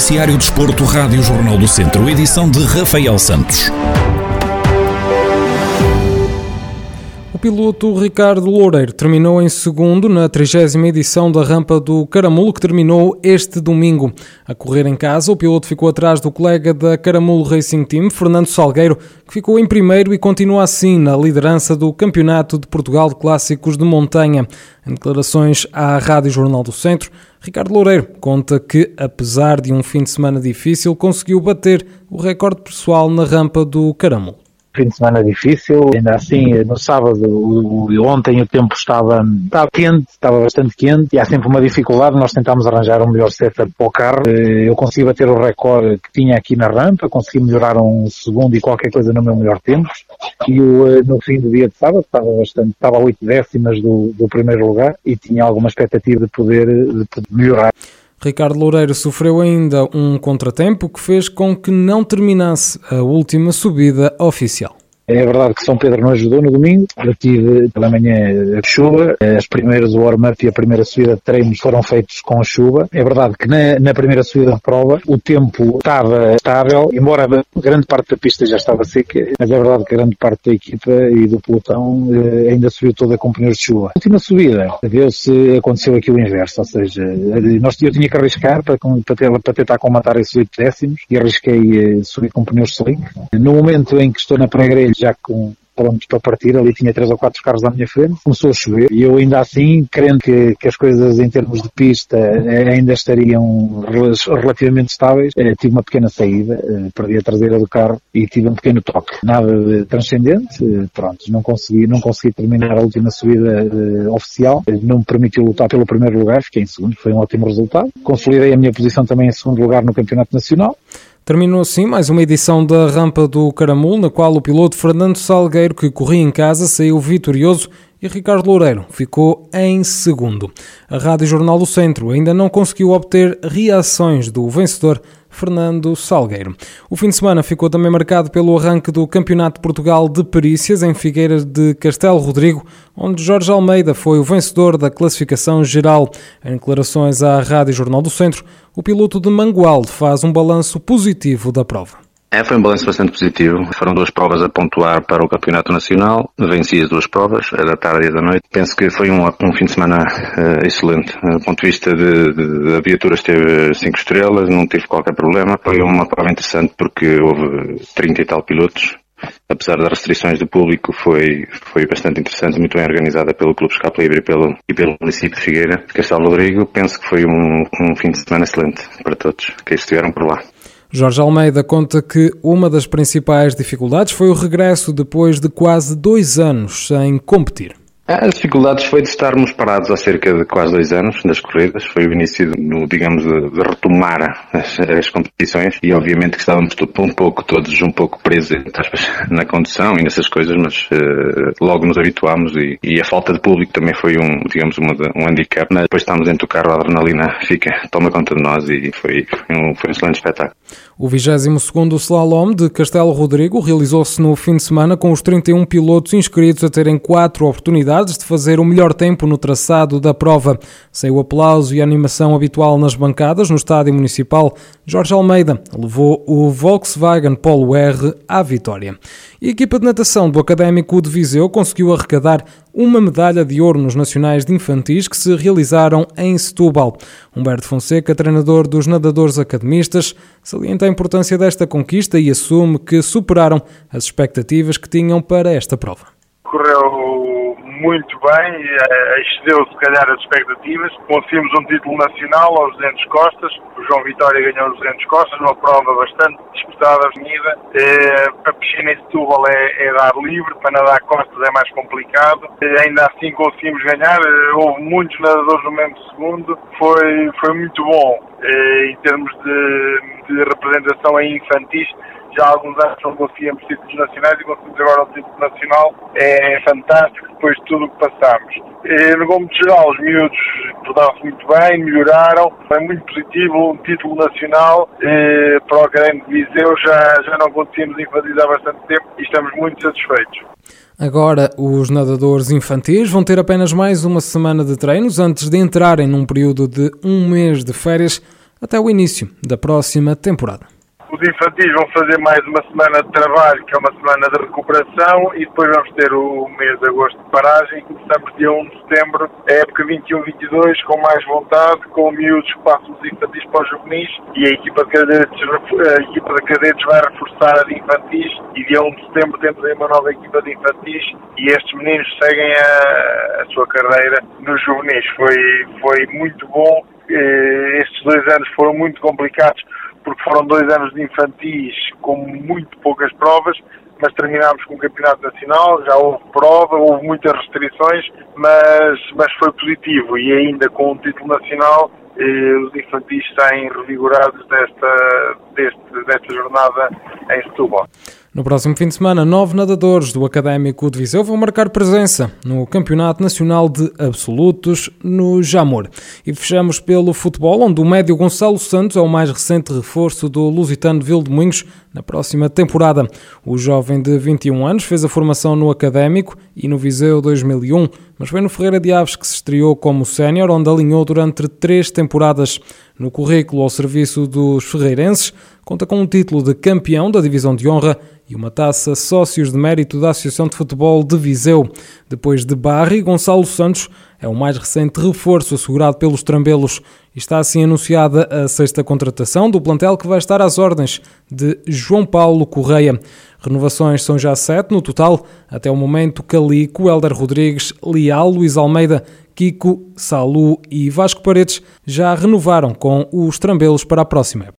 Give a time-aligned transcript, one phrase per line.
[0.00, 3.70] Noticiário Desporto, Rádio Jornal do Centro, edição de Rafael Santos.
[7.34, 12.62] O piloto Ricardo Loureiro terminou em segundo na 30 edição da rampa do Caramulo, que
[12.62, 14.10] terminou este domingo.
[14.46, 18.46] A correr em casa, o piloto ficou atrás do colega da Caramulo Racing Team, Fernando
[18.46, 23.16] Salgueiro, que ficou em primeiro e continua assim na liderança do Campeonato de Portugal de
[23.16, 24.48] Clássicos de Montanha.
[24.86, 27.10] Em declarações à Rádio Jornal do Centro,
[27.42, 32.60] Ricardo Loureiro conta que, apesar de um fim de semana difícil, conseguiu bater o recorde
[32.60, 34.39] pessoal na rampa do Caramulo
[34.72, 40.06] fim de semana difícil, ainda assim no sábado e ontem o tempo estava, estava quente,
[40.10, 43.86] estava bastante quente e há sempre uma dificuldade, nós tentámos arranjar um melhor setup para
[43.86, 47.76] o carro, eh, eu consegui bater o recorde que tinha aqui na rampa, consegui melhorar
[47.76, 49.88] um segundo e qualquer coisa no meu melhor tempo.
[50.48, 54.12] E eh, no fim do dia de sábado estava bastante, estava a 8 décimas do,
[54.14, 57.72] do primeiro lugar e tinha alguma expectativa de poder, de poder melhorar.
[58.22, 64.14] Ricardo Loureiro sofreu ainda um contratempo que fez com que não terminasse a última subida
[64.18, 64.79] oficial.
[65.10, 69.44] É verdade que São Pedro não ajudou no domingo, eu tive pela manhã chuva, as
[69.46, 72.88] primeiras warm-up e a primeira subida de treinos foram feitos com chuva.
[72.92, 77.86] É verdade que na, na, primeira subida de prova o tempo estava estável, embora grande
[77.86, 81.26] parte da pista já estava seca, mas é verdade que grande parte da equipa e
[81.26, 83.88] do pelotão eh, ainda subiu toda com pneus de chuva.
[83.88, 87.04] A última subida, viu-se, aconteceu aqui o inverso, ou seja,
[87.60, 91.98] nós, eu tinha que arriscar para, para, para tentar comatar esses 8 décimos e arrisquei
[91.98, 93.00] eh, subir com pneus slick.
[93.32, 97.10] No momento em que estou na pré-grelha, já com prontos para partir, ali tinha três
[97.10, 100.54] ou quatro carros à minha frente, começou a chover e eu ainda assim, crendo que,
[100.56, 103.82] que as coisas em termos de pista eh, ainda estariam
[104.40, 108.48] relativamente estáveis, eh, tive uma pequena saída, eh, perdi a traseira do carro e tive
[108.48, 109.16] um pequeno toque.
[109.24, 110.58] Nada de transcendente,
[110.92, 113.66] pronto, não consegui, não consegui terminar a última subida
[114.10, 117.90] oficial, não me permitiu lutar pelo primeiro lugar, fiquei em segundo, foi um ótimo resultado.
[118.02, 120.76] Consolidei a minha posição também em segundo lugar no Campeonato Nacional.
[121.24, 125.74] Terminou assim mais uma edição da Rampa do Caramulo, na qual o piloto Fernando Salgueiro,
[125.74, 127.68] que corria em casa, saiu vitorioso
[128.02, 130.50] e Ricardo Loureiro ficou em segundo.
[130.88, 135.00] A Rádio Jornal do Centro ainda não conseguiu obter reações do vencedor
[135.30, 136.54] Fernando Salgueiro.
[136.90, 140.82] O fim de semana ficou também marcado pelo arranque do Campeonato de Portugal de Perícias
[140.82, 146.10] em Figueiras de Castelo Rodrigo, onde Jorge Almeida foi o vencedor da classificação geral.
[146.44, 148.44] Em declarações à Rádio Jornal do Centro,
[148.76, 152.09] o piloto de Mangualde faz um balanço positivo da prova.
[152.32, 153.68] É, foi um balanço bastante positivo.
[153.74, 156.32] Foram duas provas a pontuar para o Campeonato Nacional.
[156.38, 158.44] Venci as duas provas, a da tarde e a da noite.
[158.52, 161.12] Penso que foi um, um fim de semana uh, excelente.
[161.20, 165.58] Do ponto de vista de, de, viatura esteve 5 estrelas, não tive qualquer problema.
[165.60, 168.96] Foi uma prova interessante porque houve 30 e tal pilotos.
[169.48, 174.00] Apesar das restrições do público, foi, foi bastante interessante, muito bem organizada pelo Clube Escape
[174.00, 176.64] Livre e pelo, e pelo município de Figueira, Castelo Rodrigo.
[176.64, 180.40] Penso que foi um, um fim de semana excelente para todos que estiveram por lá.
[180.92, 186.36] Jorge Almeida conta que uma das principais dificuldades foi o regresso depois de quase dois
[186.36, 187.79] anos sem competir.
[188.12, 191.84] As dificuldades foi de estarmos parados há cerca de quase dois anos das corridas.
[191.84, 196.74] Foi o início, no, digamos, de, de retomar as, as, competições e obviamente que estávamos
[196.98, 198.56] um pouco, todos um pouco presos
[199.30, 203.38] na condução e nessas coisas, mas uh, logo nos habituámos e, e, a falta de
[203.38, 205.68] público também foi um, digamos, uma, um handicap.
[205.70, 209.24] Mas depois estamos dentro do carro, a adrenalina fica, toma conta de nós e foi,
[209.24, 210.56] foi, um, foi um excelente espetáculo.
[210.98, 216.12] O 22º Slalom de Castelo Rodrigo realizou-se no fim de semana com os 31 pilotos
[216.12, 220.58] inscritos a terem quatro oportunidades de fazer o melhor tempo no traçado da prova.
[220.90, 224.54] Sem o aplauso e a animação habitual nas bancadas no estádio municipal,
[224.86, 228.98] Jorge Almeida levou o Volkswagen Polo R à vitória.
[229.40, 233.80] E a equipa de natação do Académico de Viseu conseguiu arrecadar uma medalha de ouro
[233.80, 236.96] nos Nacionais de Infantis que se realizaram em Setúbal.
[237.34, 243.62] Humberto Fonseca, treinador dos nadadores academistas, salienta a importância desta conquista e assume que superaram
[243.90, 246.06] as expectativas que tinham para esta prova.
[246.42, 247.29] Correu
[247.64, 250.92] muito bem, eh, excedeu se calhar as expectativas.
[251.06, 255.54] Conseguimos um título nacional aos 200 costas, o João Vitória ganhou os 200 costas, uma
[255.56, 257.58] prova bastante disputada, avenida.
[257.74, 262.48] Eh, a piscina em Setúbal é, é dar livre, para nadar costas é mais complicado.
[262.84, 268.30] Ainda assim conseguimos ganhar, eh, houve muitos nadadores no mesmo segundo, foi, foi muito bom.
[268.42, 271.88] Em termos de, de representação em infantis,
[272.36, 275.94] já há alguns anos não conseguíamos títulos nacionais e conseguimos agora um título nacional.
[276.14, 278.54] É fantástico depois de tudo o que passamos.
[278.84, 280.38] E, no Gomes geral, os miúdos
[280.84, 284.88] portaram-se muito bem, melhoraram, é muito positivo, um título nacional
[285.68, 289.52] para o Académico de Viseu já, já não conseguimos infantis há bastante tempo e estamos
[289.56, 290.40] muito satisfeitos.
[290.98, 296.06] Agora, os nadadores infantis vão ter apenas mais uma semana de treinos antes de entrarem
[296.06, 298.22] num período de um mês de férias
[298.60, 300.66] até o início da próxima temporada.
[301.12, 305.34] Os infantis vão fazer mais uma semana de trabalho, que é uma semana de recuperação,
[305.34, 307.82] e depois vamos ter o mês de agosto de paragem.
[307.82, 312.92] Começamos dia 1 de setembro, a época 21-22, com mais vontade, com miúdos que passam
[312.92, 315.42] os infantis para os juvenis, e a equipa de cadetes,
[315.98, 319.64] a equipa de cadetes vai reforçar a de infantis, e dia 1 de setembro temos
[319.64, 321.02] aí uma nova equipa de infantis,
[321.36, 325.04] e estes meninos seguem a, a sua carreira nos juvenis.
[325.16, 329.60] Foi, foi muito bom, eh, estes dois anos foram muito complicados,
[330.04, 333.56] porque foram dois anos de infantis com muito poucas provas,
[334.00, 339.52] mas terminámos com o Campeonato Nacional, já houve prova, houve muitas restrições, mas, mas foi
[339.52, 346.34] positivo e ainda com o título nacional eh, os infantis saem revigorados desta, deste, desta
[346.34, 346.90] jornada
[347.30, 347.86] em Setúbal.
[348.32, 352.64] No próximo fim de semana, nove nadadores do Académico de Viseu vão marcar presença no
[352.64, 355.88] Campeonato Nacional de Absolutos no Jamor.
[356.24, 360.48] E fechamos pelo futebol, onde o médio Gonçalo Santos é o mais recente reforço do
[360.48, 361.10] Lusitano de
[361.92, 363.04] na próxima temporada.
[363.44, 368.28] O jovem de 21 anos fez a formação no Académico e no Viseu 2001, mas
[368.28, 372.60] foi no Ferreira de Aves que se estreou como sénior, onde alinhou durante três temporadas.
[372.96, 375.32] No currículo ao serviço dos ferreirenses,
[375.64, 377.98] conta com um título de campeão da Divisão de Honra
[378.30, 381.68] e uma taça Sócios de Mérito da Associação de Futebol de Viseu.
[382.08, 383.88] Depois de Barry, Gonçalo Santos
[384.20, 386.80] é o mais recente reforço assegurado pelos Trambelos.
[387.14, 392.06] Está assim anunciada a sexta contratação do plantel que vai estar às ordens de João
[392.06, 393.00] Paulo Correia.
[393.40, 395.26] Renovações são já sete no total.
[395.48, 399.02] Até o momento, Calico, Helder Rodrigues, Leal, Luís Almeida,
[399.34, 404.44] Kiko, Salu e Vasco Paredes já renovaram com os Trambelos para a próxima